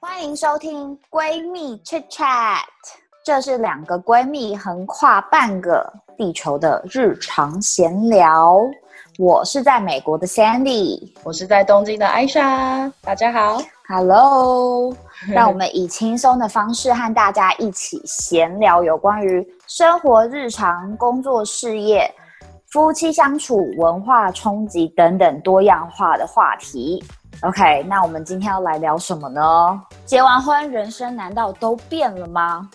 [0.00, 2.62] 欢迎收听闺蜜 Chit Chat，
[3.22, 8.58] 这是两个闺蜜横跨半个地球的日常闲聊。
[9.18, 12.90] 我是在美国的 Sandy，我是在东京的艾莎。
[13.02, 13.58] 大家好
[13.88, 14.96] ，Hello，
[15.28, 22.10] 让我们以轻松的方式和大家一起闲聊有关于生活、日常、工作、事业、
[22.70, 27.04] 夫妻相处、文化冲击等等多样化的话题。
[27.44, 29.78] OK，那我们今天要来聊什么呢？
[30.06, 32.66] 结完婚，人生难道都变了吗？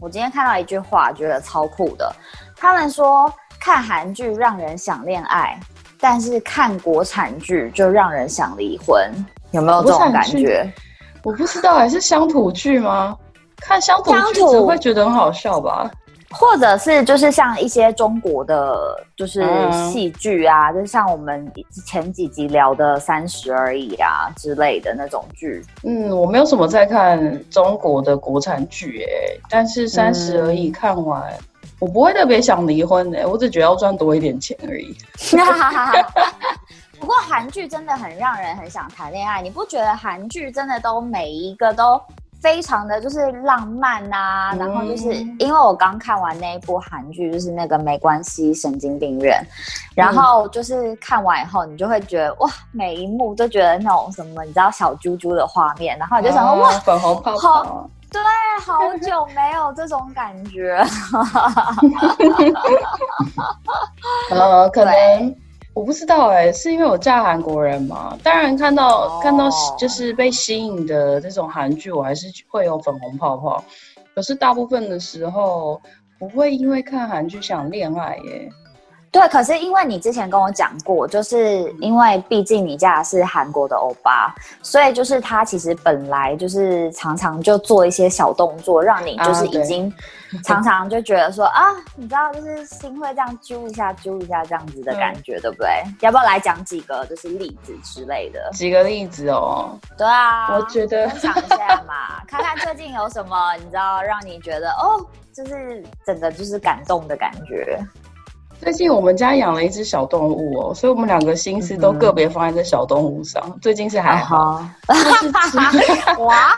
[0.00, 2.10] 我今天看到一句话，觉得超酷的。
[2.56, 5.60] 他们说，看韩剧让人想恋爱。
[6.00, 9.10] 但是看国产剧就让人想离婚，
[9.52, 10.72] 有没有这种感觉？
[11.22, 13.14] 我不知道，还是乡土剧吗？
[13.58, 15.90] 看乡土剧只会觉得很好笑吧？
[16.30, 19.44] 或者是就是像一些中国的，就是
[19.90, 21.50] 戏剧啊，就像我们
[21.86, 25.64] 前几集聊的《三十而已》啊之类的那种剧。
[25.84, 31.22] 嗯，我没有什么在看中国的国产剧哎，但是《三十而已》看完。
[31.80, 34.96] 我不会特别想离婚的，我只觉得要赚多一点钱而已。
[36.98, 42.00] 不过韩剧真的很让人很想谈恋爱，你不觉得韩剧真的都每一个都
[42.44, 44.54] 非常的就是浪漫啊？
[44.58, 49.42] 然后就是因为我刚看完那一部韩剧，就是那个没关系神经病院，
[49.96, 57.88] 然后就是看完以后，你就会觉得哇，每一幕都觉得那种什么，你知道小猪猪的画面，然后你就想说哇，粉红泡泡。
[58.12, 58.20] 对，
[58.62, 60.84] 好久没有这种感觉。
[64.30, 65.34] 呃， 可能
[65.74, 68.16] 我不知道哎，是因为我嫁韩国人嘛？
[68.22, 73.62] 当然看到看到就是被吸引的这种韩剧，我还是会有粉红泡泡。
[74.14, 75.80] 可是大部分的时候
[76.18, 78.48] 不会因为看韩剧想恋爱耶。
[79.14, 89.94] 对，可是因为你之前跟我讲过，就是因为毕竟你嫁的是韩国的欧巴，所以就是他其实本来就是常常就做一些小动作，让你就是已经
[90.42, 91.62] 常常就觉得说啊，
[91.94, 95.68] 你知道就是心会这样揪一下揪一下这样子的感觉，对不对？
[96.00, 98.50] 要不要来讲几个就是例子之类的？
[98.52, 99.78] 几个例子哦？
[99.96, 107.78] 对啊，我觉得分享一下嘛，看看最近有什么你知道让你觉得哦，就是整个就是感动的感觉。
[108.64, 113.42] 最近我们家养了一只小动物哦，所以我们两个心思都个别放在这小动物上。
[113.60, 114.64] 最近是还好，
[116.24, 116.56] 哇，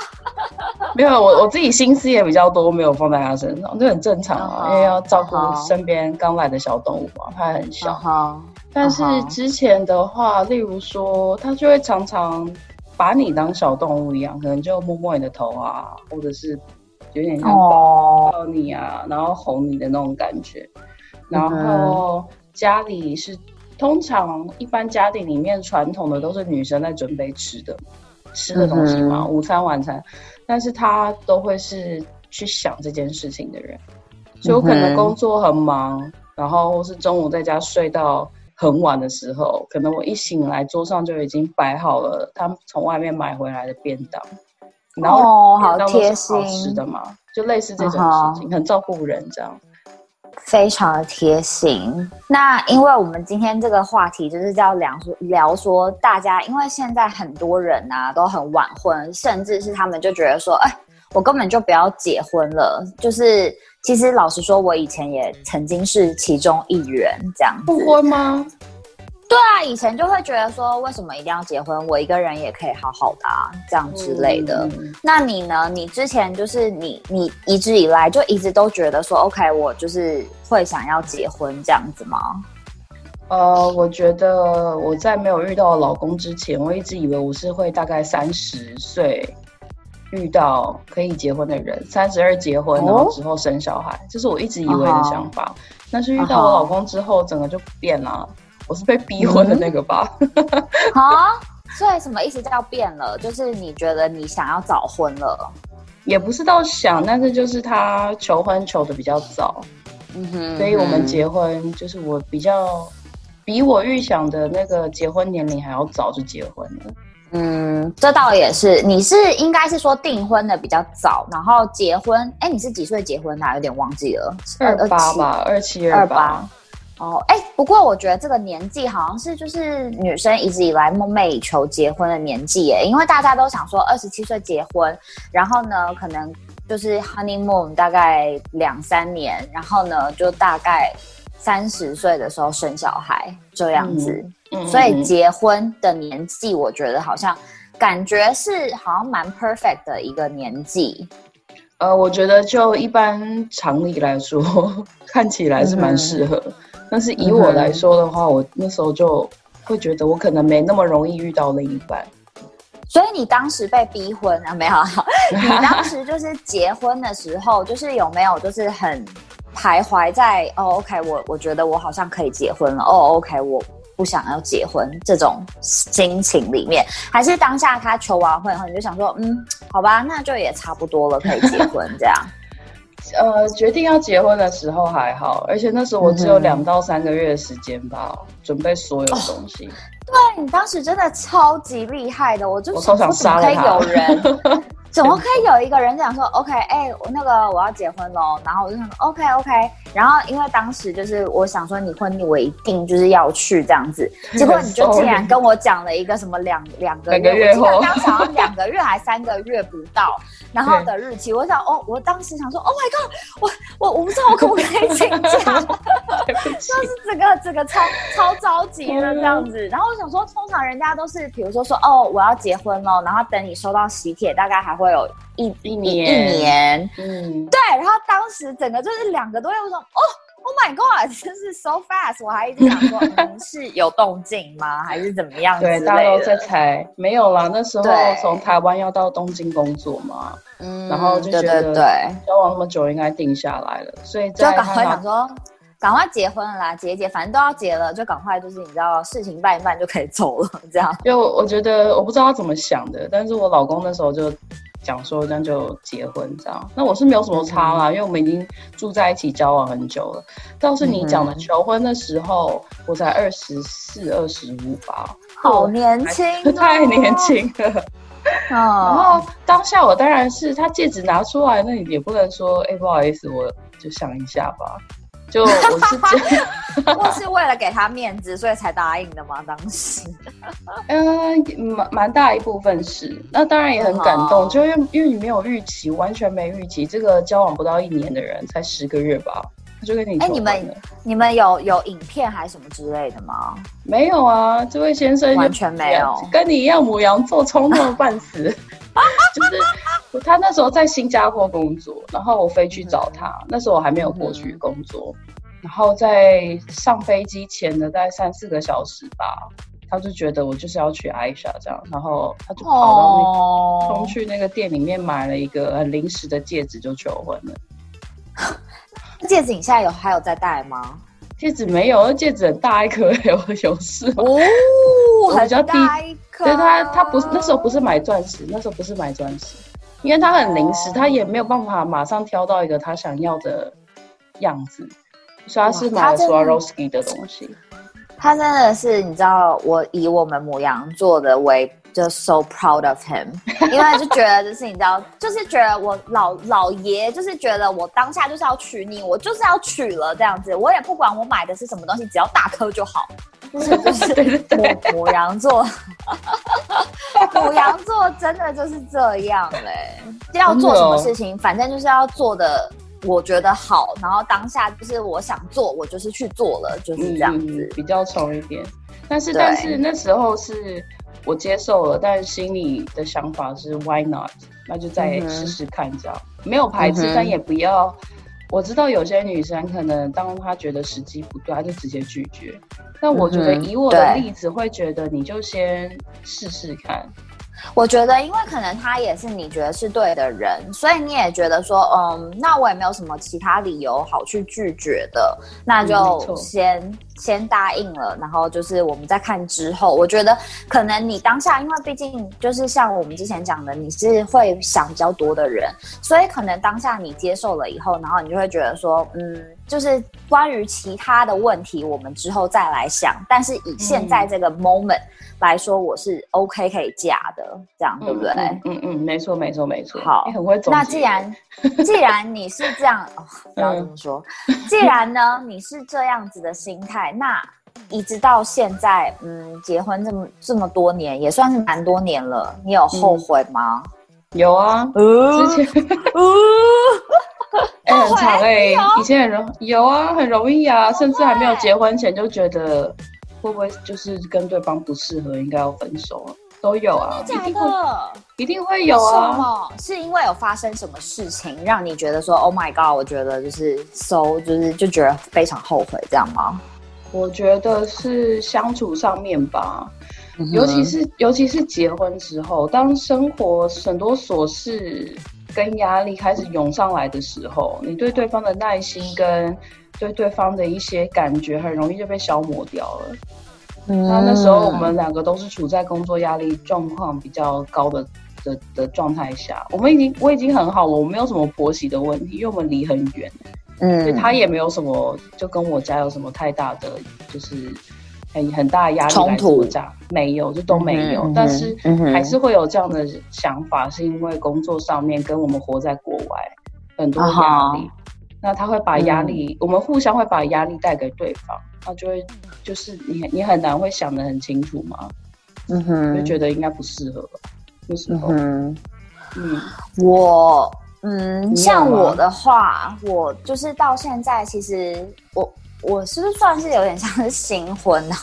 [0.94, 5.36] 没有我我自己心思也比较多，没有放在它身上，这很正常啊，因为要照顾
[5.66, 8.40] 身边刚来的小动物嘛，它很小。
[8.72, 12.48] 但是之前的话，例如说，它就会常常
[12.96, 16.56] 把你当小动物一样，可能就摸摸你的头啊，或者是
[17.14, 20.70] 有点像抱抱你啊，然后哄你的那种感觉。
[21.28, 23.36] 然后家里是
[23.78, 27.76] 通常一般家庭里面传统的都是女生在准备吃的
[28.32, 30.02] 吃的东西嘛，午餐晚餐，
[30.46, 33.78] 但是她都会是去想这件事情的人，
[34.40, 44.22] 所以我可能工作很忙，然后或是中午在家睡到很晚的时候，可能我一醒来桌上就已经摆好了他们从外面买回来的便当，
[45.02, 47.02] 然后好贴心吃的嘛，
[47.34, 49.58] 就类似这种事情，很照顾人这样。
[50.42, 52.10] 非常的贴心。
[52.28, 60.70] 那因为我们今天这个话题就是叫聊说聊说大家，因为现在很多人啊都很晚婚，甚至是他们就觉得说，哎，
[61.14, 62.84] 我根本就不要结婚了。
[62.98, 68.44] 就是其实老实说，我以前也曾经是其中一员，这样不婚吗？
[69.28, 71.84] 对啊，以前就会觉得说，为什么一定要结婚？
[71.88, 74.68] 我一个人也可以好好的啊，这样之类的。
[75.02, 75.68] 那你呢？
[75.68, 82.18] 你之前就是你，你一直以来就一直都觉得说，OK，我就是会想要结婚这样子吗？
[83.28, 89.28] 呃，我觉得我在没有遇到老公之前，我一直以为我是会大概三十岁
[90.12, 95.52] 遇到可以结婚的人，三十二结婚，然后之后生小孩，这是我一直以为的想法。
[95.90, 98.28] 但是遇到我老公之后，整个就变了。
[98.68, 100.10] 我是被逼婚的那个吧？
[100.94, 101.38] 啊，
[101.78, 103.16] 所以什么意思叫变了？
[103.18, 105.50] 就是你觉得你想要早婚了，
[106.04, 109.60] 也不是到想，但是就是他求婚求的比较早，
[110.14, 112.88] 嗯哼，所以我们结婚就是我比较
[113.44, 116.92] 比我预想的那个结婚年龄还要早就结婚了。
[117.32, 123.46] 嗯，这倒也是，你是应该是说订婚的比较早，然后结婚，哎，你是几岁结婚的？
[123.54, 126.48] 有点忘记了，二八吧，二七二八。
[126.98, 134.98] 哦，哎，不过我觉得这个年纪好像是就是女生一直以来梦寐以求结婚的年纪耶，因为大家都想说二十七岁结婚，
[135.30, 136.32] 然后呢，可能
[136.66, 140.90] 就是 honeymoon 大概两三年，然后呢，就大概
[141.38, 144.24] 三十岁的时候生小孩这样子。
[144.66, 147.36] 所以结婚的年纪，我觉得好像
[147.76, 151.06] 感觉是好像蛮 perfect 的一个年纪。
[151.78, 154.42] 呃，我觉得就一般常理来说，
[155.06, 156.42] 看起来是蛮适合。
[156.90, 159.28] 但是以我来说的话，我那时候就
[159.64, 162.04] 会觉得我可能没那么容易遇到另一半。
[162.88, 164.54] 所以你当时被逼婚啊？
[164.54, 164.74] 没有，
[165.36, 169.04] 你当时就是结婚的时候，就是有没有就是很
[169.54, 172.84] 徘徊在哦，OK，我我觉得我好像可以结婚了。
[172.84, 173.60] 哦，OK，我
[173.96, 179.36] 不想要结婚这种心情里面，还是当下他求完婚后，你就想说，嗯，
[179.72, 182.14] 好吧，那就也差不多了，可以结婚这样。
[183.14, 189.70] 呃，决定要结婚的时候还好，而且那时候我只有两到三个月的时间吧，准备所有东西。
[190.06, 194.22] 对你当时真的超级厉害的，我就我超想杀了有人。
[194.96, 199.50] 怎么可以有一个人讲说 OK，哎，我那个我要结婚喽，然后我就想说 OK OK，
[199.92, 210.16] 然后因为当时就是我想说你婚礼我一定就是要去这样子， 结果你就竟然跟我讲了一个什么两 两个月，我记得当时好像两个月还三个月不到，
[210.50, 213.12] 然后的日期，我想哦，我当时想说 Oh my God，
[213.42, 215.60] 我我我不知道我可不可以请假，
[216.26, 217.80] 就是这个这个超
[218.14, 224.85] 超着急的这样子，然后我想说通常人家都是比如说说哦我要结婚喽，然后等你收到喜帖大概还会。
[224.86, 230.00] 会有一一年，一年，嗯，对，然后当时整个就是两个多月，我说，哦
[230.44, 233.00] ，Oh my God， 真是 so fast，我还一直想说，
[233.44, 235.58] 是有动静吗， 还是怎么样？
[235.60, 237.84] 对，大家都在猜，没有啦，那时候
[238.22, 245.28] 从台湾要到东京工作嘛，嗯，然后就觉得对，交往那么久应该定下来了，所以就赶快想说。
[245.78, 250.90] 赶快结婚了啦，结结，反正都要结了，就赶快就是你知道事情办一办就可以走了，这样。
[251.04, 254.32] 因为我觉得我不知道他怎么想的，但是我老公那时候就
[254.82, 256.70] 讲说这样就结婚这样。
[256.74, 258.46] 那我是没有什么差啦，因为我们已经
[258.76, 260.24] 住在一起交往很久了。
[260.58, 266.24] 倒是你讲的求婚的时候，我才二十四、二十五吧，好年轻，
[266.54, 267.84] 太年轻了。
[268.48, 274.76] 然后当下我当然是他戒指拿出来，那你也不能说哎不好意思，我就想一下吧。
[275.36, 279.42] 就 我是我 是为了给他面子，所以才答应的吗？
[279.46, 280.00] 当时，
[280.88, 281.44] 嗯，
[281.76, 289.42] 蛮蛮大一部分是，那当然也很感动，就因为因为你没有预期，完全没预期，这个交往不到一年的人，才十个月吧，
[289.78, 293.54] 他就跟你哎，你们你们有有影片还是什么之类的吗？
[293.84, 298.44] 没有啊，这位先生完全没有，跟你一样母羊座，冲动半死，
[299.34, 299.62] 就是
[300.20, 305.14] 他那时候在新加坡工作，然后我飞去找他，那时候我还没有过去工作。
[305.62, 309.48] 然后在上飞机前的大概三四个小时吧，
[309.90, 317.54] 他就觉得我就是要去艾莎这样，然后他就跑到那冲去那个店里面买了一个很临时的戒指就求婚了。
[319.28, 320.98] 戒指你现在有还有在戴吗？
[321.38, 324.38] 戒指没有，那戒指很大一颗， 有有事哦，
[325.42, 326.44] 比较大一颗。
[326.44, 329.56] 对他他不是那时候不是买钻石，那时候不是买钻石，
[330.02, 333.72] 因为他很临时，他也没有办法马上挑到一个他想要的
[334.40, 334.88] 样子。
[335.48, 337.48] 所以他是买了 Swarovski 的东西，
[338.18, 343.28] 他真的是你知道，我以我们母羊座的为就 so proud of him，
[343.70, 353.06] 因为就觉得就是你知道，就是觉得我老老爷就是觉得我当下就是要娶你，我就是要娶了这样子，我也不管我买的是什么东西，只要大颗就好，
[353.52, 355.64] 就是就是母母羊座，
[357.34, 360.00] 母羊座真的就是这样嘞，
[360.34, 362.70] 要做什么事情，反正就是要做的。
[363.04, 368.64] 我觉得好，然后当下就是我想做，我就是去做了，就是这样子，比较冲一点。
[369.06, 370.84] 但是，但是那时候是
[371.24, 374.30] 我接受了，但是心里的想法是 Why not？
[374.66, 377.94] 那就再试试看，这样没有排斥，但也不要。
[378.50, 382.58] 我知道有些女生可能当她觉得时机不对，她就直接拒绝。
[383.00, 387.06] 那我觉得以我的例子，会觉得你就先试试看。
[387.74, 396.80] 我觉得，因为可能他也是你觉得是对的人，所以你也觉得说，嗯，那我也没有什么其他理由好去拒绝的，那就先
[397.18, 398.16] 先答应了。
[398.20, 399.94] 然后就是我们再看之后。
[399.94, 400.36] 我觉得
[400.68, 405.70] 可能你当下，因为毕竟就是像我们之前讲的，你是会想比较多的人，
[406.02, 413.16] 所以可能当下你接受了以后，然后你就会觉得说，嗯，就是关于其他的问题，我们之后再来想。
[413.28, 415.00] 但是以现在这个 moment。
[415.40, 418.32] 来说我是 OK 可以嫁的，这样对不对？
[418.64, 420.00] 嗯嗯，没错没错没错。
[420.00, 421.36] 好，你很会总那既然
[421.84, 424.24] 既然你是这样，哦不要这么说。
[424.66, 427.42] 既然呢你是这样子的心态，那
[427.90, 432.54] 一直到现在，嗯，结婚这么这么多年，也算是蛮多年了。
[432.64, 433.82] 你有后悔吗？
[434.32, 435.86] 有啊，之前，
[437.84, 442.94] 哎，很长哎，以前很容有啊，很容易啊，甚至还没有结婚前就觉得。
[443.42, 446.34] 会不会就是跟对方不适合，应该要分手了？
[446.60, 447.70] 都有啊，一定会，
[448.38, 449.68] 一定会有啊。
[449.78, 456.60] 是因为有发生什么事情让你觉得说，Oh my God，我觉得就是 so，就是就觉得非常后悔，这样吗？
[457.16, 459.90] 我觉得是相处上面吧，
[460.52, 465.16] 尤其是尤其是结婚之后，当生活很多琐事
[465.54, 469.56] 跟压力开始涌上来的时候，你对对方的耐心跟
[469.98, 473.16] 对对方的一些感觉，很容易就被消磨掉了。
[473.86, 478.04] 那那时候我们两个都是处在工作压力状况比较高的
[478.44, 483.30] 的的状态下，我们已经我已经很好了，我没有什么婆媳的问题，因为我们离很远，
[483.80, 486.88] 嗯，所以他也没有什么就跟我家有什么太大的
[487.28, 487.72] 就是
[488.32, 489.64] 很很大压力冲突，
[490.10, 491.76] 没有，就都没有，但是
[492.12, 496.36] 还是会有这样的想法，是因为工作上面跟我们活在国外
[496.96, 497.90] 很多压力，
[498.40, 501.56] 那他会把压力，我们互相会把压力带给对方。
[501.84, 502.26] 他就会，
[502.64, 505.08] 就是你你很难会想得很清楚嘛，
[505.68, 507.30] 嗯哼，就觉得应该不适合，
[507.86, 508.76] 那时候，嗯，
[509.98, 510.68] 我，
[511.02, 518.16] 嗯，像我的话，我就是到现在，其实我我是不是算是有点像是新婚呢？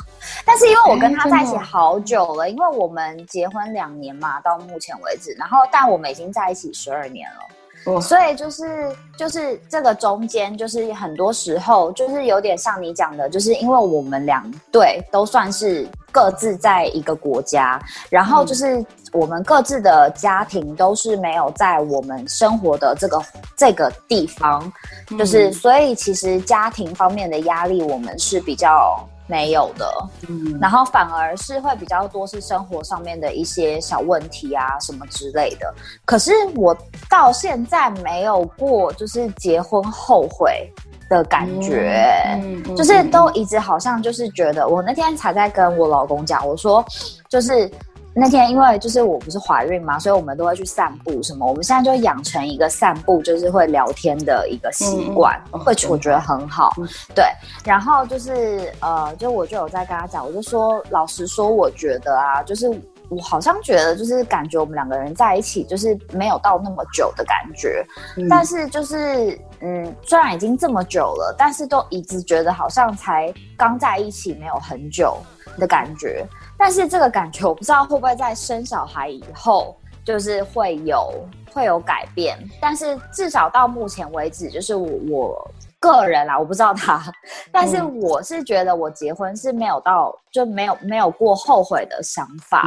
[0.46, 8.00] 但是因为我跟他在一起好久了，因为我们结婚两年嘛，到目前为止，然后但我们已经在一起十二年了。
[8.00, 23.22] 所以就是就是这个中间，就是很多时候就是有点像你讲的，就是因为我们两对都算是各自在一个国家，然后就是我们各自的家庭都是没有在我们生活的这个
[23.58, 24.72] 这个地方，
[25.18, 28.98] 就是所以其实家庭方面的压力，我们是比较。
[29.26, 29.90] 没有的，
[30.28, 35.74] 嗯，然后反而是会比较多是生活上面的一些小问题啊什么之类的。
[36.04, 36.78] 可是我
[37.10, 40.70] 到现在没有过就是结婚后悔
[41.14, 42.40] 的感觉，
[42.76, 46.84] 就是都一直好像就是觉得，我那天才在跟我老公讲，我说
[47.30, 47.70] 就是。
[48.16, 51.48] 那天因为就是我不是怀孕嘛，所以我们都会去散步什么。
[51.48, 56.72] 我们现在就养成一个散步就是会聊天的一个习惯，会我觉得很好。
[57.16, 57.26] 对，
[57.66, 62.70] 然后就是呃，就我就有在跟他讲，我就说老实说，我觉得啊，就是
[63.10, 67.86] 我好像觉得就是感觉我们两个人在一起就是没有到那么久的感觉，
[68.30, 75.18] 但是就是嗯，虽然已经这么久了，但是都一直觉得好像才刚在一起没有很久
[75.58, 76.26] 的感觉。
[76.58, 81.14] 但是这个感觉我不知道会不会在生小孩以后就是会有
[81.54, 85.52] 会有改变，但是至少到目前为止，就是我
[85.84, 87.04] 个人啦，我不知道他，
[87.52, 92.64] 但是我是觉得我结婚是没有到就没有没有过后悔的想法，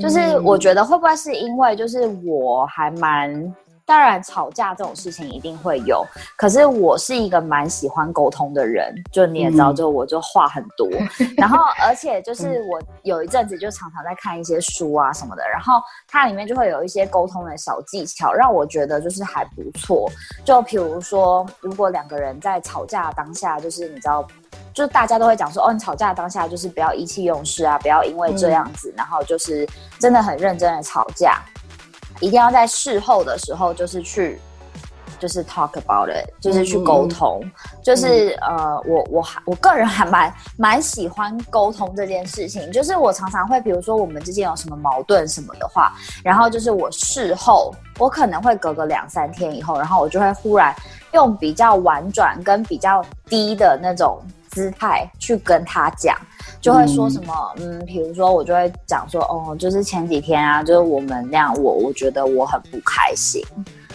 [0.00, 3.54] 就是我觉得会不会是因为就是我还蛮。
[3.86, 6.04] 当然，吵架这种事情一定会有。
[6.36, 10.88] 可是我是一个蛮喜欢沟通的人，就你也知道，就我就话很多。
[11.38, 20.10] 然后，而且就是我有一阵子就常常在看一些书啊什么的，然后它里面就会有一些沟通的小技巧，让我觉得就是还不错。
[20.44, 24.26] 就比如说，如果两个人在吵架当下，就是你知道，
[24.74, 29.64] 就是大家都会讲说，哦，你吵架当下就是不要意气用事啊，不要因为这样子，然后就是
[30.00, 31.40] 真的很认真的吵架。
[32.20, 34.40] 一定要在事后的时候，就是去，
[35.18, 37.40] 就是 talk about it，就是去沟通，
[37.82, 42.70] 就是呃，我我还我个人还蛮蛮喜欢沟通这件事情。
[42.70, 45.92] 就是我常常会，比如说我们之间有什么矛盾什么的话，
[46.22, 50.74] 然后就是我事后，我可能会隔个两三天以后，然后我就会忽然
[51.12, 54.20] 用比较婉转跟比较低的那种
[54.56, 56.16] 姿态去跟他讲。
[56.60, 63.44] 就会说什么，嗯，比如说我就会讲说，哦，就是前几天啊，就是我们那样，我我觉得我很不开心，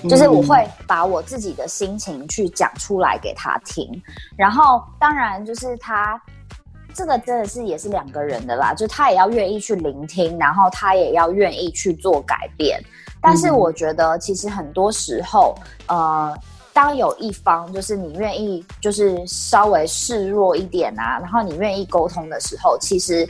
[0.08, 3.90] 就是我会把我自己的心情去讲出来给他听，
[4.38, 6.22] 然后当然就是他
[6.94, 12.80] 这个真的是也是两个人的啦，就他也要愿意去聆听，然后他也要愿意去做改变，
[13.20, 15.56] 但是我觉得其实很多时候，
[15.88, 16.38] 呃。
[16.74, 23.28] 当有一方就是你愿意，就是稍微示弱一点啊，然后你愿意沟通的时候，其实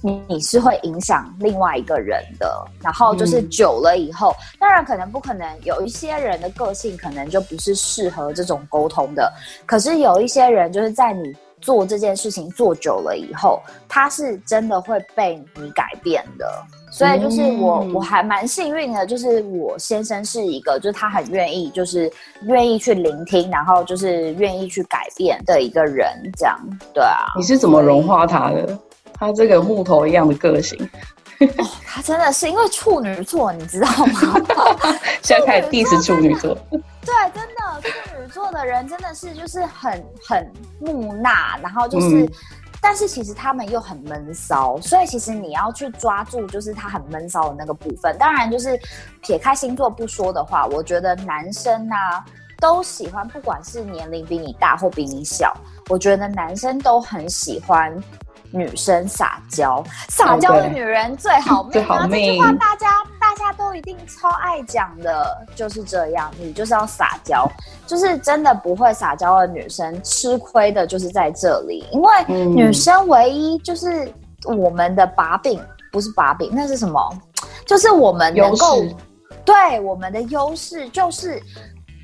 [0.00, 2.66] 你你是会影响另外一个人的。
[2.80, 9.32] 然后就是久了以后，当然可能不可能有一些人的个性可能就不是适合这种沟通的，
[9.66, 11.34] 可是有一些人就是在你。
[11.64, 16.46] 做这件事情做久了以后，他是真的会被你改变的。
[16.90, 26.06] 所以就是我我还蛮幸运的，就是我先生是一个，就是他很愿意，就是愿意去聆听，然后就是愿意去改变的一个人。
[26.36, 26.56] 这样
[26.92, 28.78] 对啊，你是怎么融化他的？
[29.14, 30.78] 他这个木头一样的个性，
[31.40, 34.36] 哦，他真的是因为处女座，你知道吗？
[35.22, 36.52] 现在开始 diss 处女座。
[36.70, 37.53] 对，真的处女
[38.34, 42.28] 座的人真的是就是很很木讷，然后就是
[42.82, 48.14] 但是其实他们又很闷骚，所以其实你要去抓住就是他很闷骚的那个部分。
[48.18, 48.78] 当然，就是
[49.22, 52.24] 撇开星座不说的话，我觉得男生啊
[52.58, 55.56] 都喜欢，不管是年龄比你大或比你小，
[55.88, 57.96] 我觉得男生都很喜欢。
[58.54, 62.06] 女生撒娇，撒娇的女人最好命啊！
[62.08, 62.88] 这句话大家
[63.20, 66.30] 大家都一定超爱讲的，就是这样。
[66.38, 67.50] 你就是要撒娇，
[67.84, 71.84] 就是真的不会撒娇的女生吃亏的，就是在这里。
[71.90, 74.08] 因为女生唯一就是
[74.44, 77.00] 我们的把柄，不是把柄，那是什么？
[77.66, 78.84] 就是我们能够
[79.44, 81.42] 对我们的优势，就是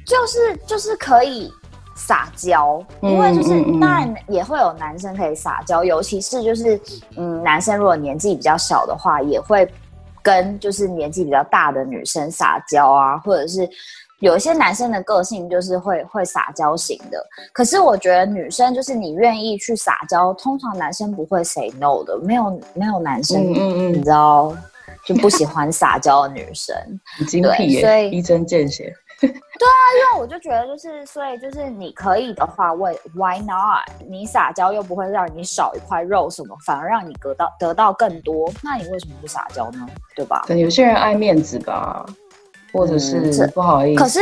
[0.05, 1.53] 就是就是可以。
[2.01, 6.81] 撒娇，因为就是当然也会有男生可以撒娇，尤其是就是
[7.17, 9.71] 嗯，男生如果年纪比较小的话，也会
[10.23, 13.69] 跟就是年纪比较大的女生撒娇啊，或者是
[14.21, 17.23] 有一些男生的个性就是会会撒娇型的。
[17.53, 24.57] 可是我觉得女生就是你愿意去撒娇，通常男生不会 say no 的，没有没有男生嗯嗯你知道
[25.07, 26.75] 就不喜欢撒娇的女生，
[27.43, 28.93] 对，所以一针见血。
[29.61, 33.87] 对啊，因为我就觉得就是，所以就是你可以的话，为 Why not？
[34.09, 39.87] 你撒娇又不会让你少一块肉什么，反而让你得到得到更多，那你为什么不撒娇呢？
[40.17, 40.45] 对吧？
[40.47, 42.07] 可能有些人爱面子吧，
[42.73, 44.03] 或者是不好意思。
[44.03, 44.21] 可是。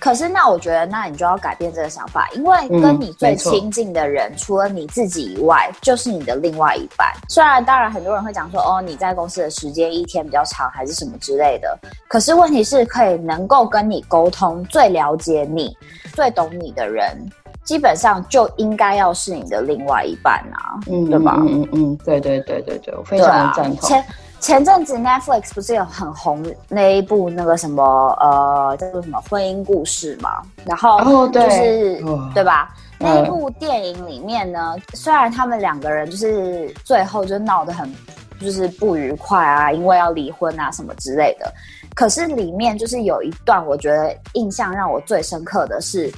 [0.00, 7.12] 可是，那我觉得，那你就要改变这个想法，因为跟你最亲近的人，除了你自己以外，就是你的另外一半。
[7.28, 11.78] 虽然，当然很多人会讲说，哦，你在公司的时间一天比较长，还是什么之类的。
[12.08, 15.76] 可是，问题是可以能够跟你沟通、最了解你、
[16.14, 17.16] 最懂你的人，
[17.64, 21.36] 基本上就应该要是你的另外一半啊，嗯，对吧？
[21.40, 23.88] 嗯嗯嗯，对对对对对，我非常赞同。
[23.88, 24.04] 前
[24.40, 27.82] 阵子 Netflix 不是有很红那一部那个什么
[28.20, 30.42] 呃叫做什么婚姻故事嘛？
[30.64, 32.00] 然后就是
[32.34, 32.74] 对吧？
[32.98, 37.92] 那一部电影里面呢，虽然他们两个人就是最后就闹得很
[38.40, 41.52] 就是不愉快啊，因为要离婚啊什么之类的，
[41.94, 46.12] 可是里面就是有一段我觉得印象让我最深刻的是。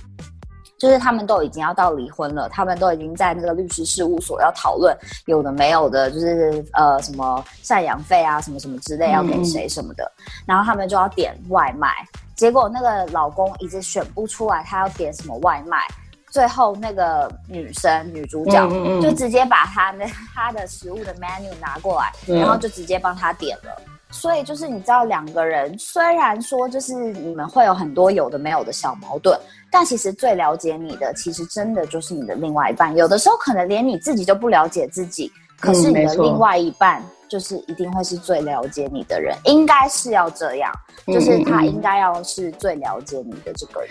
[0.80, 10.10] 就是他们都已经要到离婚了，他们都已经在那个律师事务所要讨论有的没有的，就是呃什么赡养费啊，什么什么之类要给谁什么的，
[10.46, 11.94] 然后他们就要点外卖，
[12.34, 15.76] 结果那个老公一直选不出来他要点什么外卖，
[16.30, 18.66] 最后那个女生女主角
[19.02, 23.76] 就直接把他那 他的食物的 menu 拿过来，然后就直接帮他点了。
[24.12, 29.38] 所以就是你知道，两个人虽然说就是你们会有很多有的没有的小矛盾，
[29.70, 32.96] 但其实最了解你的，其实真的就是你的另外一半。
[32.96, 35.30] 有的时候可能连你自己都不了解自己，
[35.60, 40.72] 可是你的另外一半就是一定会是最了解你的人，应该是要这样，
[41.06, 43.90] 就是他应该要是最了解你的这个人。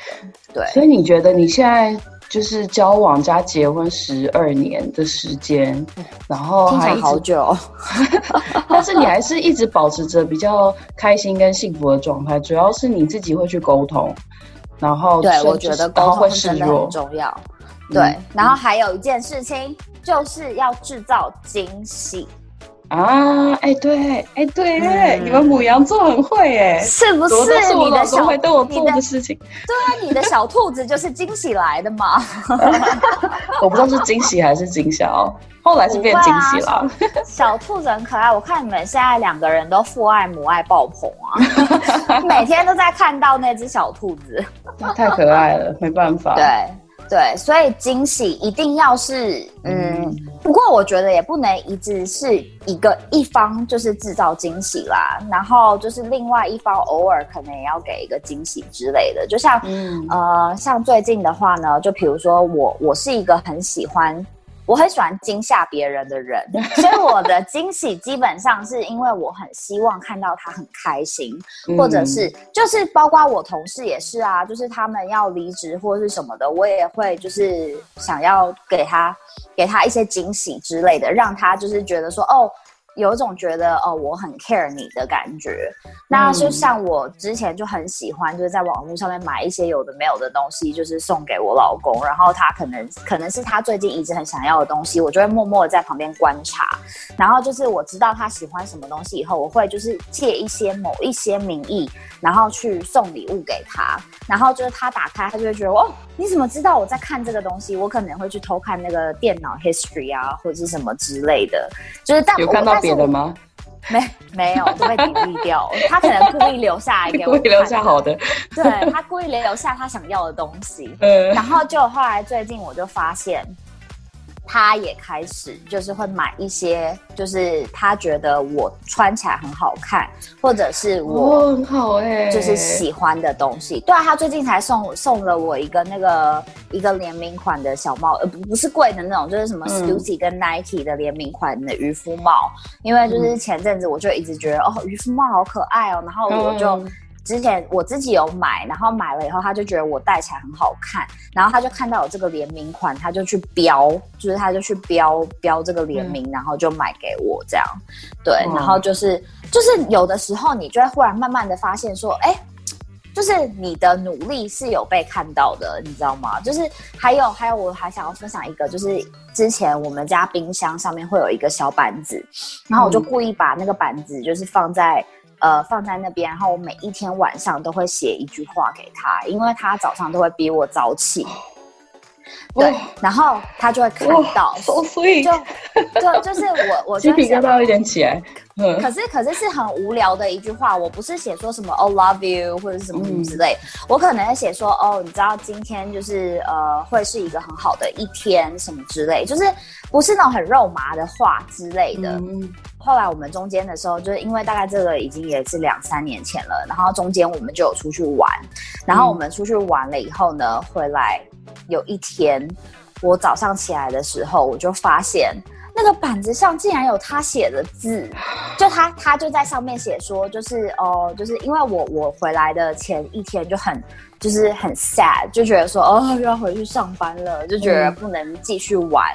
[0.53, 1.97] 对，所以你觉得你现在？
[2.29, 5.83] 就是交往加结婚十二年的时间，
[6.27, 7.57] 然后还好久
[8.69, 12.39] 但是你还是一直保持着比较开心跟幸福的状态。
[12.39, 14.13] 主要是你自己会去沟通，
[14.79, 17.41] 然后对我觉得沟通真的很重要。
[17.91, 22.27] 对，然后还有一件事情就是要制造惊喜。
[22.89, 27.35] 啊，哎对，哎对，你们母羊座很会哎，是不是？
[27.75, 32.21] 你的小会对我做的事情， 对啊，你的小兔子就是惊喜来的嘛。
[33.61, 36.89] 我不知道是惊喜还是惊吓哦，后来是变惊喜了。
[37.25, 44.43] 小兔子很可爱，我看你们现在两个人都父爱母爱爆棚啊，每天都在看到那只小兔子，
[44.95, 46.33] 太可爱了，没办法。
[46.35, 46.43] 对。
[47.09, 64.25] 对，所以惊喜一定要是，嗯，不过我觉得也不能一直是一个一方就是制造惊喜啦，然后就是另外一方偶尔可能也要给一个惊喜之类的，就像，嗯呃，像最近的话呢，就比如说我，我是一个很喜欢。
[64.69, 66.39] 我很喜欢惊吓别人的人，
[66.77, 71.33] 所以我的惊喜基本上是因为我很希望看到他很开心，
[71.75, 79.17] 或者是就是包括我同事也是啊，就是他们要离职或者是什么的，我也会就是想要给他
[79.55, 82.51] 给他一些惊喜之类的，让他就是觉得说哦。
[82.99, 85.71] 有一种觉得哦，我很 care 你的感觉，
[86.07, 96.77] 那就像我之前就很喜欢，就是在网络上面买一些有的没有的东西，就是送给我老公，然后他可能可能是他最近一直很想要的东西，我就会默默的在旁边观察，
[97.17, 107.77] 然后就是我知道他喜欢什么东西以后，我会就是借一些某一些名义，然后去送礼物给他，然后就是他打开，他就会觉得哦，你怎么知道我在看这个东西？
[107.77, 111.69] 我可能会去偷看那个电脑 history 啊，或者是什么之类的，
[112.03, 112.79] 就是但我看到。
[112.95, 113.33] 别的吗？
[113.89, 115.69] 没没有，都被屏蔽掉。
[115.89, 118.15] 他可能故意留下来给我， 故意留下好的。
[118.53, 120.95] 对他故意留下他想要的东西。
[121.01, 123.43] 嗯，然后就后来最近我就发现，
[124.51, 130.09] 他也开始就是会买一些，就是他觉得我穿起来很好看，
[130.41, 133.79] 或者是我很好哎，就是喜欢的东西。
[133.81, 142.51] 对啊，他最近才送送了我一个那个一个联名款的小帽，呃不不是贵的那种，就是什么 Stussy 跟 Nike 的联名款的渔夫帽。
[142.81, 146.83] 因为就是前阵子我就一直觉得哦渔夫帽好可爱哦，然后我就。
[147.29, 157.63] 之前我自己有买，然后买了以后，他就觉得我戴起来很好看，然后他就看到有这个联名款，他就去标，就是他就去标标这个联名，然后就买给我这样。
[158.23, 162.35] 对，然后就是就是有的时候你就会忽然慢慢的发现说，哎，
[163.13, 166.39] 就是你的努力是有被看到的，你知道吗？
[166.41, 168.99] 就是还有还有，我还想要分享一个，就是
[169.35, 172.25] 之前我们家冰箱上面会有一个小板子，
[172.67, 175.05] 然后我就故意把那个板子就是放在。
[175.39, 181.25] 呃，放在那边，然后我每一天晚上都会写一句话给他，因为他早上都会比我早起。
[182.53, 185.31] 对，然后他就会看到所以就
[186.01, 188.21] 就就是我，我 鸡皮疙瘩有点起来。
[188.81, 199.43] 可是可是是很无聊的一句话，我不是写说什么 “oh love you” 或者是什么什么之类，我可能写说哦，你知道今天就是呃会是一个很好的一天什么之类，就是
[199.89, 202.21] 不是那种很肉麻的话之类的。
[202.77, 208.29] 后来我们中间的时候，就是因为大概这个已经也是两三年前了，然后中间我们就有出去玩，
[208.85, 211.21] 然后我们出去玩了以后呢，回来
[211.67, 212.47] 有一天
[213.01, 215.35] 我早上起来的时候，我就发现。
[215.81, 218.09] 那个板子上竟然有他写的字，
[218.57, 223.81] 就他他就在上面写说，就是哦，就是因为我我回来的前一天就很
[224.19, 229.05] 就是很 sad，就觉得说哦又要回去上班了，就觉得不能继续玩，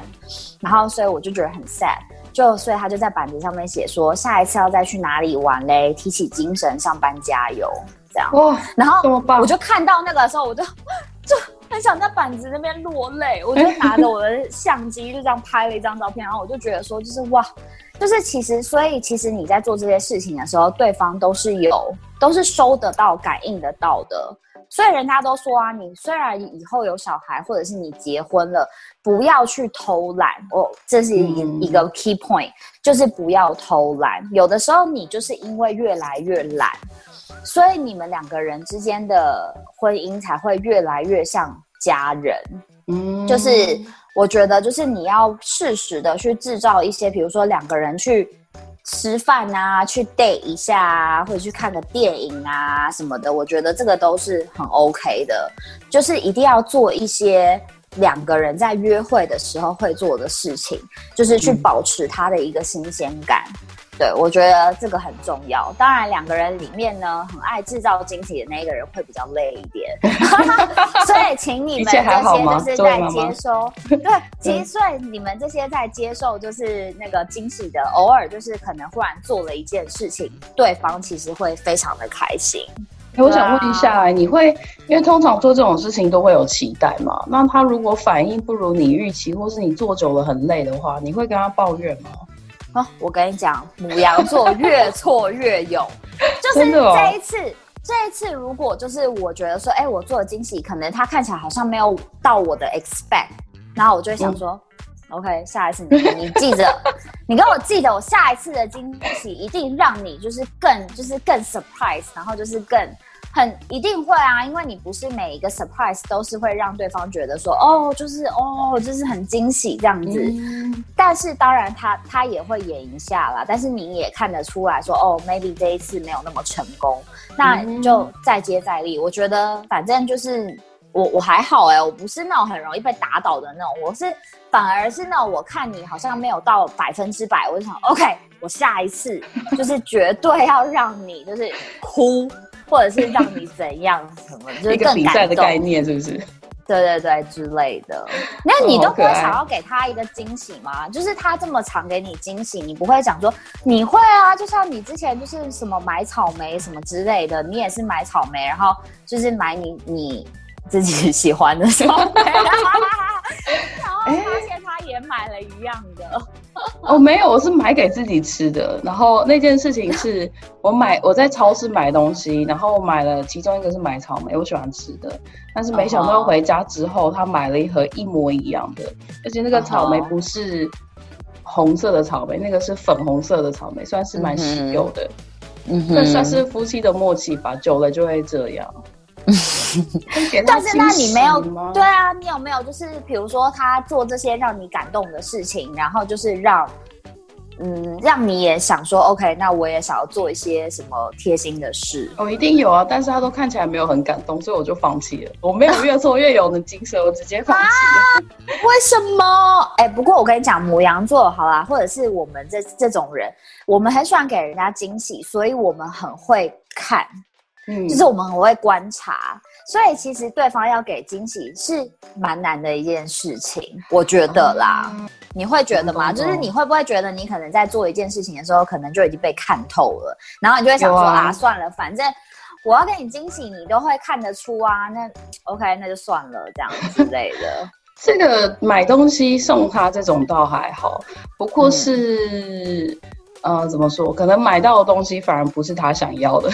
[0.58, 1.98] 然后所以我就觉得很 sad，
[2.32, 7.70] 就所以他就在板子上面写说下一次要再去哪里玩嘞，提起精神上班加油
[8.10, 8.32] 这样。
[8.32, 10.64] 哇，然后我就看到那个时候我就
[11.26, 11.36] 就。
[11.74, 17.44] 很想在板子那边落泪，我就拿着我的相机就这样拍了一张照片，然后我就觉得说，就是哇，
[17.98, 24.38] 就是其实，所以其实你在做这些事情的时候，对方都是有，都是收得到、感应得到的。
[24.70, 28.64] 所以人家都说啊，你虽然以后有小孩，或者是你结婚了，
[29.02, 30.30] 不要去偷懒。
[30.52, 32.52] 哦，这是一一个 key point，
[32.84, 34.22] 就是不要偷懒。
[34.32, 36.70] 有的时候你就是因为越来越懒。
[37.44, 42.34] 所以你们两个人之间的婚姻才会越来越像家人，
[42.88, 43.50] 嗯，就是
[44.14, 48.26] 我觉得，就是你要适时的去制造一些，比如说两个人去
[48.86, 55.50] 吃饭啊，去 date 一下啊，或者去看个电影啊什么的，我觉得这个都是很 OK 的，
[55.90, 57.60] 就是一定要做一些
[57.96, 60.80] 两个人在约会的时候会做的事情，
[61.14, 63.44] 就是去保持他的一个新鲜感。
[63.98, 65.72] 对，我觉得这个很重要。
[65.78, 69.96] 当然，两个人里面呢，很爱制造惊喜的那一个人会比较累一点。
[71.06, 82.60] 所以，请你们这些就是在接收， 对，其实所以你们这些在接受就是那个惊喜的，偶尔就是可能忽然做了一件事情，对方其实会非常的开心。
[83.16, 84.48] 我想问一下，你会
[84.88, 87.24] 因为通常做这种事情都会有期待嘛？
[87.28, 92.10] 那他如果反应不如你预期，或是你做久了很累的话，你会跟他抱怨吗？
[92.74, 95.86] 哦，我跟你讲，母羊座越挫越勇，
[96.42, 97.36] 就是这一次，
[97.82, 103.28] 这一次如果就是我觉得说，哎，我做的惊喜，可能他看起来好像没有到我的 expect，
[103.74, 104.60] 然后我就会想说
[105.10, 106.66] ，OK，下一次你你记着，
[107.28, 112.78] 你给我记得，我下一次的惊喜一定让你就是更就是更 surprise，然后就是更。
[113.34, 120.32] 很一定会啊，因为你不是每一个 surprise 都是会让对方觉得说哦，就是哦，就是很惊喜这样子。
[120.94, 127.02] 但是当然他他也会演一下啦，但是你也看得出来说哦，maybe 这一次没有那么成功，
[127.36, 129.00] 那就再接再厉。
[129.00, 130.56] 我觉得反正就是
[130.92, 134.04] 我我还好哎，我不是那种很容易被打倒的那种，我是
[134.48, 139.20] 反而是那种我看你好像没有到百分之百，我就想 OK，我下一次
[139.58, 142.30] 就是绝对要让你就是哭。
[142.68, 146.20] 或者是让你怎样什么， 就是更比赛的概念，是不是？
[146.66, 148.06] 对对对，之类的。
[148.42, 150.88] 那你都不会想要给他一个惊喜吗？
[150.88, 154.34] 就是他这么常给你惊喜，你不会讲说你会啊？
[154.34, 158.74] 就像你之前就是什么买草莓什么之类的，你也是买草莓，然后
[159.04, 160.26] 就是买你你
[160.68, 166.04] 自己喜欢的草莓， 然后发现他也买了一样的。
[166.82, 168.80] 哦，没有，我是买给自己吃的。
[168.82, 175.20] 然后那件事情是我买我在超市买东西，然后买了其中一个是买草莓，我喜欢吃的。
[175.54, 178.84] 但是没想到回家之后，他买了一盒一模一样的，
[179.24, 180.68] 而且那个草莓不是
[181.42, 185.08] 红色的草莓，那个是粉红色的草莓，算是蛮稀有的。
[185.66, 188.74] 嗯，那算是夫妻的默契吧，久了就会这样。
[190.46, 191.40] 但是那你没有
[191.72, 192.12] 对啊？
[192.12, 196.68] 你有没有就是比如说他做这些让你感动的事情，然后就是让。
[197.60, 202.10] 嗯，让你也想说，OK，那我也想要做一些什么贴心的事。
[202.16, 205.32] 哦，一定有啊，但是他都看起来没有很感动，所以我就放弃了。
[205.40, 208.26] 我没有越挫越勇的精神，我直接放弃了。
[208.48, 209.60] 为什么？
[209.78, 213.32] 哎，不过我跟你讲，母羊座好啦，或者是我们这这种人，
[213.66, 217.06] 我们很喜欢给人家惊喜，所以我们很会看，
[217.68, 219.40] 嗯，就是我们很会观察。
[219.66, 224.92] 所以其实对方要给惊喜是蛮难的一件事情，我觉得啦，
[225.34, 226.12] 你会觉得吗？
[226.12, 232.06] 就是你会不会觉得你可能在做一件事情的时候，可能就已经被看透了，然后你就会想说啊，算了，反正
[232.64, 235.10] 我要给你惊喜，你都会看得出啊，那
[235.44, 237.68] OK，那就算了，这样之类的。
[238.02, 241.02] 这个买东西送他这种倒还好，
[241.38, 242.98] 不过是。
[243.44, 244.10] 呃，怎么说？
[244.12, 246.50] 可能买到的东西反而不是他想要的，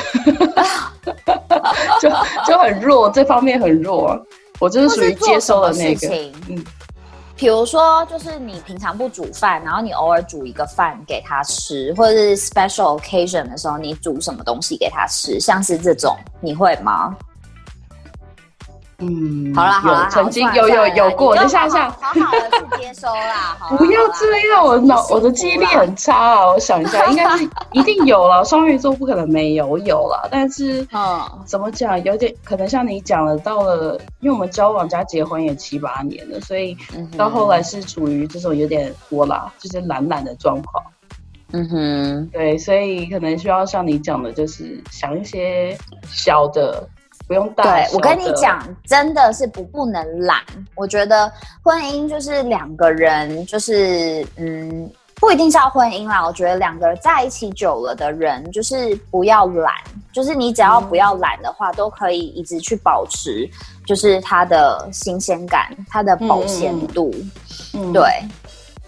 [2.02, 2.10] 就
[2.44, 4.20] 就很弱，这方面很弱。
[4.58, 6.08] 我就是属于接收的那个。
[6.48, 6.64] 嗯，
[7.36, 17.16] 比如说，就是你平常不煮饭，然后你偶尔煮一个饭给他吃，或者是 special occasion 的时候，你煮什么东西给他吃，像是这种，你会吗？
[19.00, 36.76] 嗯，好了好了，曾经有有有过，就像像好好的去接收 啦，不要这样，我脑我的记忆力很差啊，我想一下，应该是 一定有了，双鱼座不可能没有，有了，但是嗯，怎么讲，有点可能像你讲的，到了，因为我们交往加结婚也七八年了，所以
[37.16, 40.84] 到后来是处于这种有点拖拉，就是懒懒的状况，
[41.52, 45.76] 嗯哼，对，所以可能需要像你讲的，就是想一些
[46.08, 46.86] 小的。
[47.30, 50.40] 不用对我跟你讲，真的是不不能懒。
[50.74, 51.30] 我觉得
[51.62, 56.26] 婚姻就是两个人，就是嗯，不一定是要婚姻啦。
[56.26, 59.72] 我觉得两个人在一起久了的人，就是不要懒，
[60.12, 63.48] 就是你只要不要懒的话，都可以一直去保持，
[63.86, 67.14] 就是它的新鲜感，它的保鲜度，
[67.92, 68.02] 对。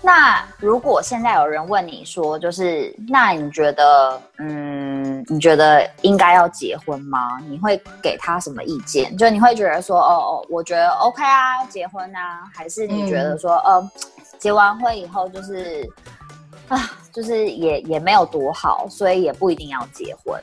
[0.05, 4.92] 那如果现在有人问你说，就是那你觉得，嗯，
[5.29, 7.39] 你觉得应该要结婚吗？
[7.49, 9.17] 你会给他什么意见？
[9.17, 13.91] 就你会觉得说，哦哦，我觉得 OK 啊，结婚啊，还是你觉得说，呃，
[14.39, 15.89] 结完婚以后就是，
[16.69, 20.41] 啊，就是也也没有多好，所以也不一定要结婚。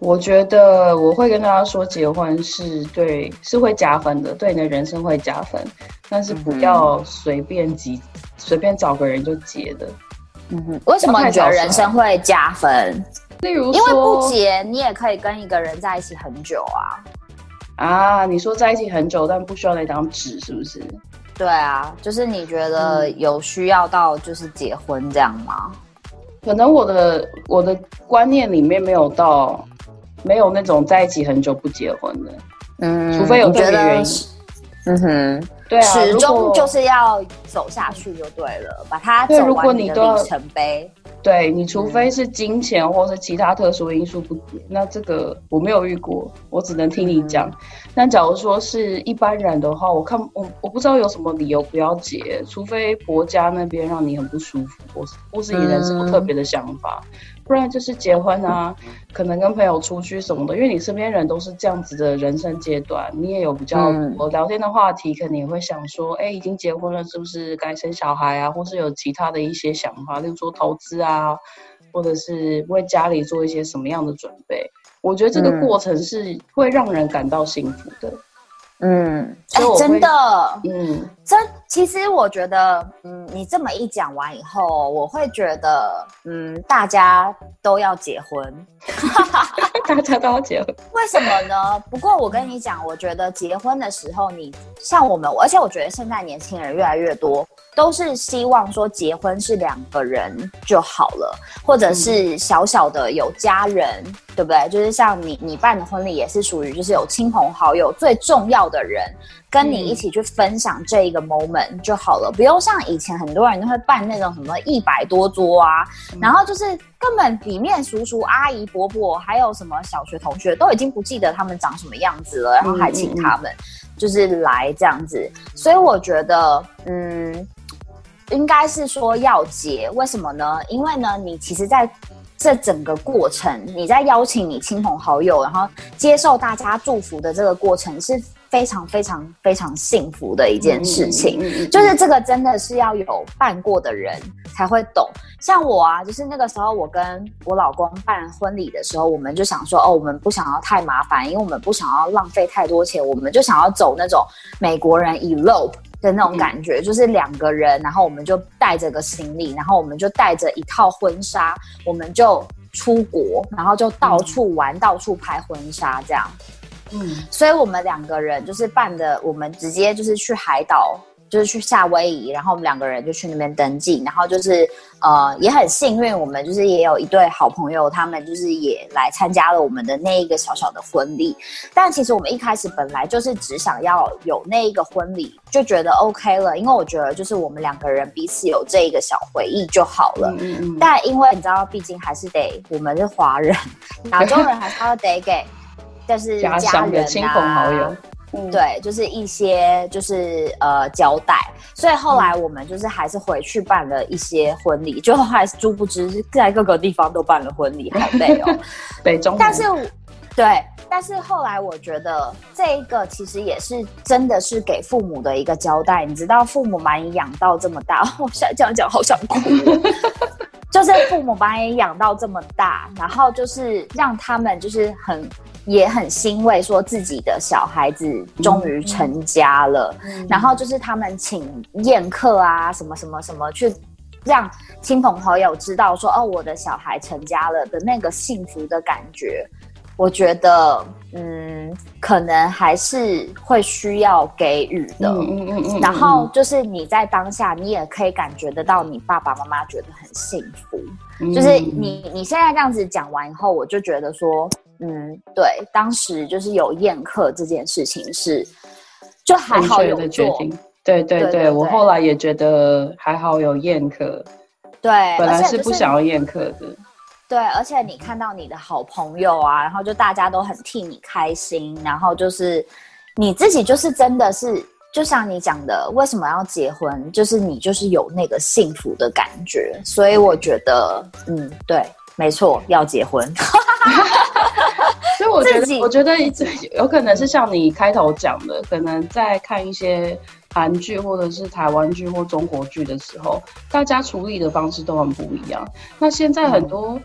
[0.00, 5.64] 我觉得我会跟大家说，结婚是对，是会加分的，对你的人生会加分，
[6.10, 8.00] 但是不要随便急，
[8.36, 9.88] 随便找个人就结的。
[10.50, 13.02] 嗯哼，为什么你觉得人生会加分？
[13.44, 17.04] 例如，因为不结，你也可以跟一个人在一起很久啊。
[17.76, 20.82] 啊，你说在一起很久，但不需要那张纸，是不是？
[21.36, 25.70] 对啊，就是你觉得有需要到就是结婚这样吗？
[26.42, 29.64] 可能我的我的观念里面没有到。
[30.26, 32.32] 没有那种在一起很久不结婚的，
[32.78, 34.26] 嗯，除非有特别原因。
[34.86, 40.90] 嗯哼，对啊，始终就是要走下去就对了，把它走完你的里程碑。
[41.24, 47.50] 对你，除非是金钱或是其他特殊因素不结，那这个我没有遇过，我只能听你讲。
[47.94, 57.02] 但假如说是一般人的话，我看我我不知道有什么理由不要结，除非婆家那边让你很不舒服，或是或是你人什么特别的想法。
[57.44, 58.74] 不然就是结婚啊，
[59.12, 68.50] 可能跟朋友出去什么的，因为你身边人都是这样子的人生阶段，你也有比较多聊天的话题，肯定也会想说，哎，已经结婚了，是不是该生小孩啊？
[68.50, 71.36] 或是有其他的一些想法，例如说投资啊，
[71.92, 74.70] 或者是为家里做一些什么样的准备？
[75.02, 78.10] 我觉得这个过程是会让人感到幸福的。
[78.80, 80.08] 嗯，哎，真的，
[80.64, 81.36] 嗯，这
[81.68, 88.66] 其实我觉得，嗯，你这么一讲完以后，我会觉得，嗯，大家都要结婚，
[89.88, 91.82] 大家都要结婚，为什么呢？
[91.90, 97.46] 不过我跟你讲，我觉得结婚的时候，你像我们，而且我觉得现在年轻人越来越多。
[97.76, 104.00] 都是希望说结婚是两个人就好了，或者是小小的有家人，
[104.36, 104.68] 对不对？
[104.68, 109.12] 就是像你你办的婚礼也是属于就是有亲朋好友最重要的人
[109.54, 115.84] 跟你一起去分享这一个 moment 就好了，不用像以前很多人都会办那种什么一百多桌啊，
[116.20, 116.64] 然后就是
[116.98, 123.48] 根本里面叔叔阿姨伯伯还有什么小学同学都已经不记得他们长什么样子了，然后还请他们
[123.96, 127.46] 就是来这样子，所以我觉得嗯。
[128.30, 130.58] 应该是说要结，为什么呢？
[130.70, 131.88] 因为呢，你其实在
[132.38, 138.20] 这整个过程，你在邀请你亲朋好友，然后接受大家祝福的这个过程是。
[138.54, 141.40] 非常非常非常幸福的一件事情，
[141.72, 144.16] 就是这个真的是要有办过的人
[144.54, 145.10] 才会懂。
[145.40, 154.24] 像我啊，就是那个时候我跟我老公办婚礼的时候，我们就想说，哦，我们不想要太麻烦，因为我们不想要浪费太多钱，我们就想要走那种
[154.60, 162.46] 美国人 elope 的那种感觉，就是两个人，然后我们就带着个行李，然后我们就带着一套婚纱，我们就。
[162.76, 166.28] 出国，然后就到处玩，到处拍婚纱，这样。
[166.94, 170.98] 嗯，所以我们两个人就是办的，我们直接就是去海岛。
[171.30, 174.68] 就是去夏威夷，然后我们两个人就去那边登记，然后就是
[175.00, 181.36] 呃也很幸运，我们就是也有一对好朋友，他们就是也来参加了我们的那一个小小的婚礼。
[181.72, 190.32] 但其实我们一开始本来就是只想要有那一个婚礼，就觉得 OK 了，因为我觉得就是我们两个人彼此有这一个小回忆就好了。
[190.38, 190.76] 嗯嗯。
[190.78, 193.56] 但因为你知道，毕竟还是得我们是华人，
[194.12, 195.44] 亚洲人还是要得给，
[196.06, 197.96] 但是家乡的、亲朋好友。
[198.50, 201.36] 对，就是一些就是呃交代，
[201.72, 208.58] 所以后来我们就是还是回去办了一些婚礼，就还是殊不知在各个地方都办了婚礼，好累哦。
[209.04, 209.62] 北中，但是
[210.34, 219.38] 对，但是后来我觉得这一个其实也是真的是给父母的一个交代，你知道，父母把你养到这么大， 我现在这样讲好想哭，
[220.74, 225.28] 就是父母把你养到这么大，然后就是让他们就是很。
[225.66, 229.96] 也很欣慰，说自己的小孩子终于成家了，
[230.28, 233.74] 然后就是他们请宴客啊，什么什么什么，去
[234.26, 234.46] 让
[234.82, 239.48] 亲朋好友知道说，哦，我的小孩成家了的那个幸福的感觉，
[239.96, 245.08] 我觉得，嗯，可能还是会需要给予的。
[245.08, 245.80] 嗯嗯嗯嗯。
[245.80, 250.78] 然后就是你在当下，你也可以感觉得到，你爸爸妈妈觉得很幸福。
[251.34, 254.48] 就是你你现在这样子讲完以后，我就觉得说。
[254.80, 258.46] 嗯，对，当时就是有宴客这件事情是，
[259.24, 260.36] 就还好有做，
[260.82, 264.22] 对对对，我后来也觉得还好有宴客，
[264.82, 266.66] 对，本来是不想要宴客的，
[267.34, 272.64] 对，而且你看到你的好朋友啊，然后就大家都很替你开心，然后就是
[273.16, 281.84] 你自己就是真的是，就像你讲的，为什么要结婚，就是你就是有那个幸福的感觉，所以我觉得，嗯，对。
[282.16, 283.20] 没错，要结婚，
[285.18, 286.16] 所以我觉得，我觉得
[286.76, 290.16] 有可能是像你开头讲的，可能在看一些
[290.54, 295.66] 韩剧或者是台湾剧或中国剧的时候，大家处理的方式都很不一样。
[295.98, 296.96] 那现在很多。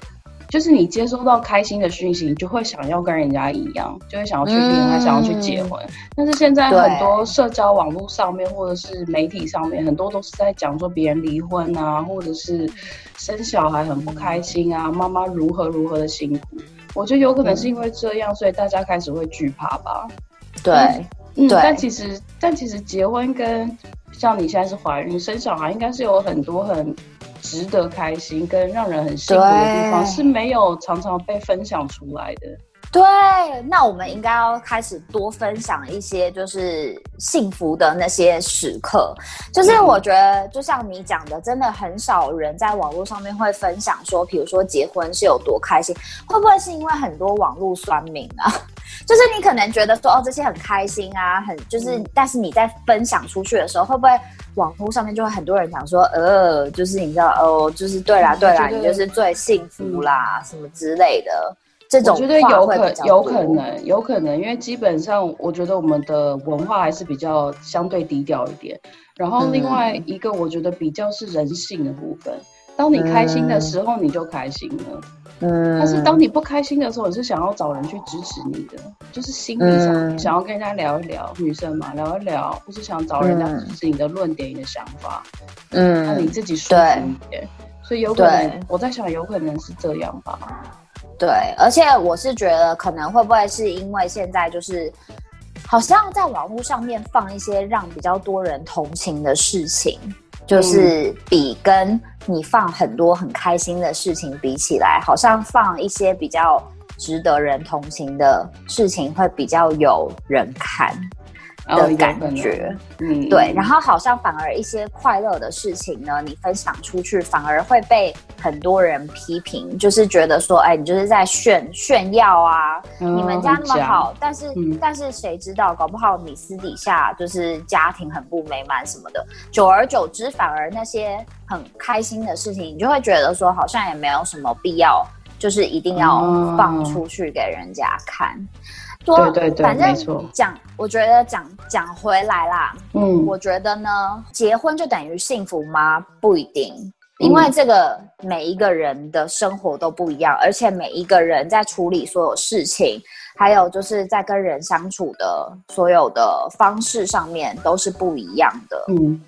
[0.50, 5.80] 就是你接收到开心的讯息，你就会想要跟人家一样，就会想要去恋爱，想要去结婚。
[6.16, 12.68] 但是现在很多社交网络上面或者是媒体上面，很多都是在讲说别人离婚啊，或者是
[13.16, 16.58] 生小孩很不开心啊，妈妈如何如何的辛苦。
[16.96, 20.08] 我觉得有可能是因为这样，所以大家开始会惧怕吧。
[20.64, 20.74] 对，
[21.36, 23.70] 嗯，但其实但其实结婚跟
[24.20, 26.96] 像你现在是怀孕生小孩，应该是有很多很。
[27.42, 32.48] 值得开心跟让人很幸福的地方是没有常常被分享出来的。
[32.92, 33.02] 对，
[33.68, 39.16] 那我们应该要开始多分享一些就是幸福的那些时刻。
[39.54, 45.96] 就是我觉得，就像你讲的，真的很少人在网络上面会分享说，比如说结婚是有多开心。
[46.28, 48.52] 会不会是因为很多网络酸民啊？
[49.10, 54.10] 就是你可能觉得说哦这些很开心啊，很就是，但是你在分享出去的时候，会不会
[54.54, 61.58] 网络上面就会很多人讲说，呃，就是你知道哦，就是对啦对啦，你就是最幸福啦，什么之类的。
[61.90, 68.80] 这种我觉得有可有可能有可能，因为基本上我觉得我们的文化还是比较相对低调一点。
[69.16, 72.32] 然后另外一个我觉得比较是人性的部分，
[72.80, 75.02] 当你开心的时候你就开心了。
[75.42, 78.78] 嗯，但是当你不开心的时候，你是想要找人去支持你的，
[79.12, 85.22] 就是心理上想要跟人家聊一聊，女生嘛聊一聊，或是想找人家支持你的论点、你的想法，
[85.72, 87.46] 嗯，让你自己舒服一点。
[87.84, 90.40] 所以有可能，我在想，有可能是这样吧。
[91.18, 94.90] 对，而且我是觉得，可能会不会是因为现在就是，
[95.68, 100.00] 好像在网络上面放一些让比较多人同情的事情。
[100.50, 106.60] 就是比跟你放很多很开心的事情比起来，好像放一些比较
[106.98, 110.92] 值得人同情的事情会比较有人看。
[111.78, 124.48] 的感觉，嗯，对，然后好像反而一些快乐的事情呢，你分享出去，反而会被很多人批评，就是觉得说，哎，你就是在炫炫耀啊，你们家那么好，但是
[124.82, 135.06] 但是谁知道，搞不好你私底下就是家庭很不美满什么的，久而久之，反而那些很开心的事情，你就会觉得说，好像也没有什么必要，
[135.38, 138.36] 就是一定要放出去给人家看。
[139.06, 146.00] 对对对，反正讲，我觉得讲讲回来啦，嗯，我觉得呢，结婚就等于幸福吗？
[146.20, 146.74] 不一定，
[147.20, 153.02] 因为这个每一个人的生活都不一样，而且每一个人在处理所有事情，
[153.38, 158.84] 还有就是在跟人相处的所有的方式上面都是不一样的。
[158.90, 159.20] 嗯，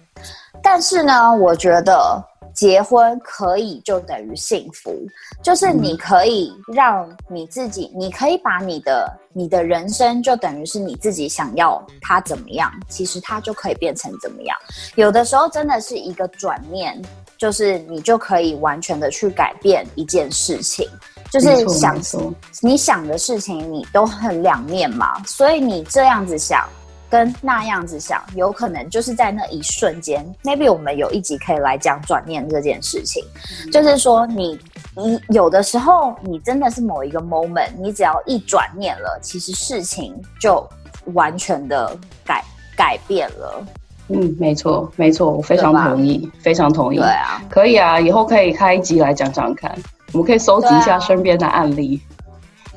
[0.62, 2.24] 但是呢，我觉得。
[2.54, 4.94] 结婚可以就等于幸福，
[5.42, 14.58] 就是你可以让你自己，你可以把你的你的人生就等于是你自己想要他怎么样，其实他就可以变成怎么样。
[14.96, 17.02] 有的时候真的是一个转念，
[17.38, 20.88] 就是你就可以完全的去改变一件事情，
[21.32, 21.98] 就是想
[22.62, 26.68] 你想的事情你都很两面嘛，所以你这样子想。
[27.12, 33.22] 跟那样子想，有可能就是在那一瞬间，maybe 我们有一集可以来讲转念这件事情，
[33.70, 34.58] 就是说你
[34.96, 40.66] 你有的时候你真的是某一个 moment，你只要一转念了，其实事情就
[41.14, 42.42] 完全的改
[42.78, 43.68] 改变了。
[44.08, 46.98] 嗯，没错没错，我非常同意，非常同意。
[46.98, 49.78] 对啊，可以啊，以后可以开一集来讲讲看，
[50.14, 52.02] 我们可以搜集一下身边的案例。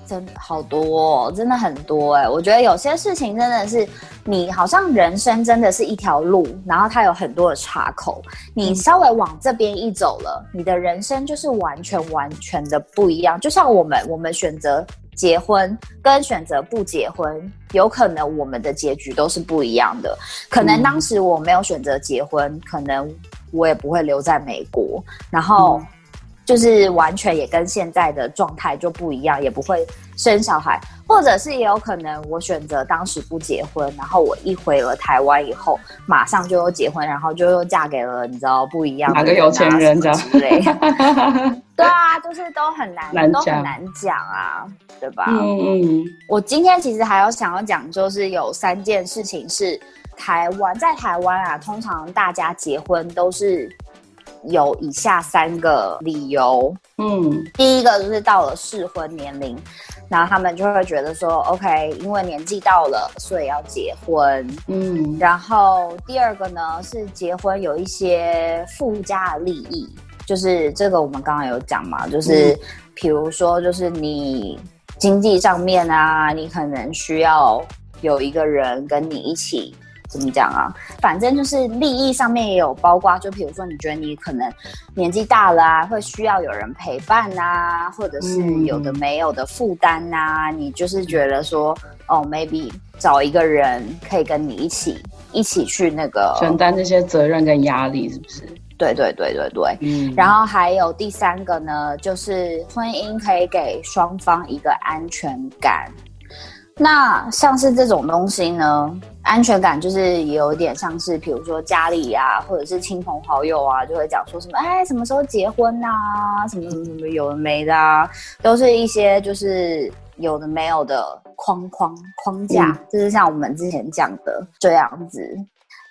[0.06, 2.28] 真好多，真的很多哎！
[2.28, 3.88] 我觉得有些事情真的是，
[4.24, 8.22] 你好像人生真的是一条路，然后它有很多的岔口，
[8.54, 13.38] 你稍微往这边一走了，你的人生就是完全完全的不一样。
[13.40, 14.84] 就像我们，我们选择
[15.16, 20.16] 结婚跟选择不结婚，有可能我们的结局都是不一样的。
[20.50, 23.10] 可能当时我没有选择结婚，可能
[23.52, 25.80] 我也不会留在美国，然后。
[26.44, 29.84] 就是完全也跟现在的状态就不一样，也不会
[30.16, 40.60] 生小孩，或者是也有可能我选择当时不结婚，然后我一回了台湾以后，马上就又结婚，然后就又嫁给了你知道不一样哪个有钱人这样之类。
[41.76, 44.66] 对啊，就是都很难，都很难讲啊，
[45.00, 45.24] 对吧？
[45.28, 46.04] 嗯嗯。
[46.28, 49.80] 我今天其实还有想要讲，就是有三件事情是
[50.16, 53.74] 台湾在台湾啊，通常大家结婚都是。
[54.48, 59.56] 有以下三个理由，嗯，第一个就是到了适婚年龄，
[60.08, 69.88] 然后他们就会觉得说，OK，因为年纪到了，所以要结婚，嗯，然后第二个呢是结婚有一些附加的利益，
[70.26, 72.58] 就是这个我们刚刚有讲嘛，就是
[72.94, 74.58] 比如说就是你
[74.98, 77.64] 经济上面啊，你可能需要
[78.02, 79.74] 有一个人跟你一起。
[80.08, 80.72] 怎么讲啊？
[81.00, 84.50] 反正就是利益上面也有包括，就比如说你觉得你可能
[84.94, 91.76] 年纪大了啊，会需要有人陪伴啊，或者是有的没有的负担呐，你就是觉得说
[92.06, 95.02] 哦，maybe 找一个人可以跟你一起
[95.32, 98.42] 一起去那个承担这些责任跟压力，是不是？
[98.76, 99.78] 对对对对对。
[99.80, 100.12] 嗯。
[100.16, 105.90] 然后还有第三个呢，就是婚姻可以给双方一个安全感。
[106.76, 115.88] 那像是这种东西呢，安全感就是有一点像是，比如说家里啊，或者是亲朋好友啊，就会讲说什么，哎，什么时候结婚呐？
[116.50, 118.10] 什么什么什么有的没的啊，
[118.42, 121.06] 都是一些就是有的没有的
[121.36, 125.20] 框框框架，就是像我们之前讲的这样子。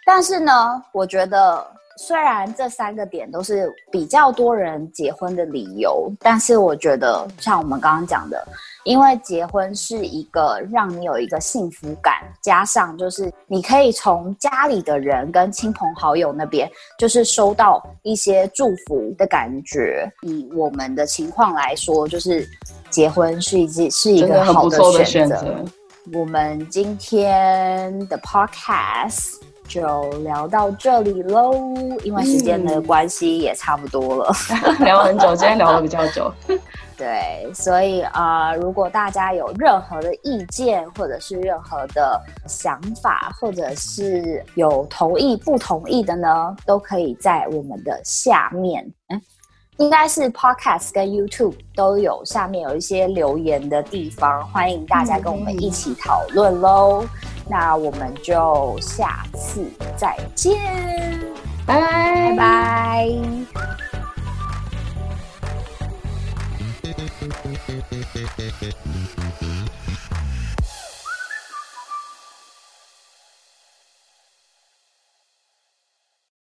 [0.06, 1.66] 但是呢，我觉得。
[1.98, 8.46] 虽然这三个点都是比较多人结婚的理由，但是我觉得像我们刚刚讲的，
[8.84, 20.12] 因为结婚是一个让你有一个幸福感，加上就是你可以从家里的人跟亲朋好友那边就是收到一些祝福的感觉。
[20.24, 22.48] 以我们的情况来说，就是
[22.90, 25.64] 结婚是一件是一个好的选择。
[26.14, 29.53] 我们今天的 podcast。
[29.74, 31.52] 就聊到这里喽，
[32.04, 34.32] 因为时间的关系也差不多了，
[34.82, 36.32] 聊很久，今天聊的比较久。
[36.96, 48.88] 对，所以啊，如果大家有任何的意见，或者是任何的想法，或者是有同意不同意的呢，都可以在我们的下面。
[49.78, 57.04] 应该是 Podcast 跟 YouTube 都有，下面有一些留言的地方，欢迎大家跟我们一起讨论喽。
[57.50, 60.58] 那我们就下次再见，
[61.66, 63.08] 拜拜拜拜。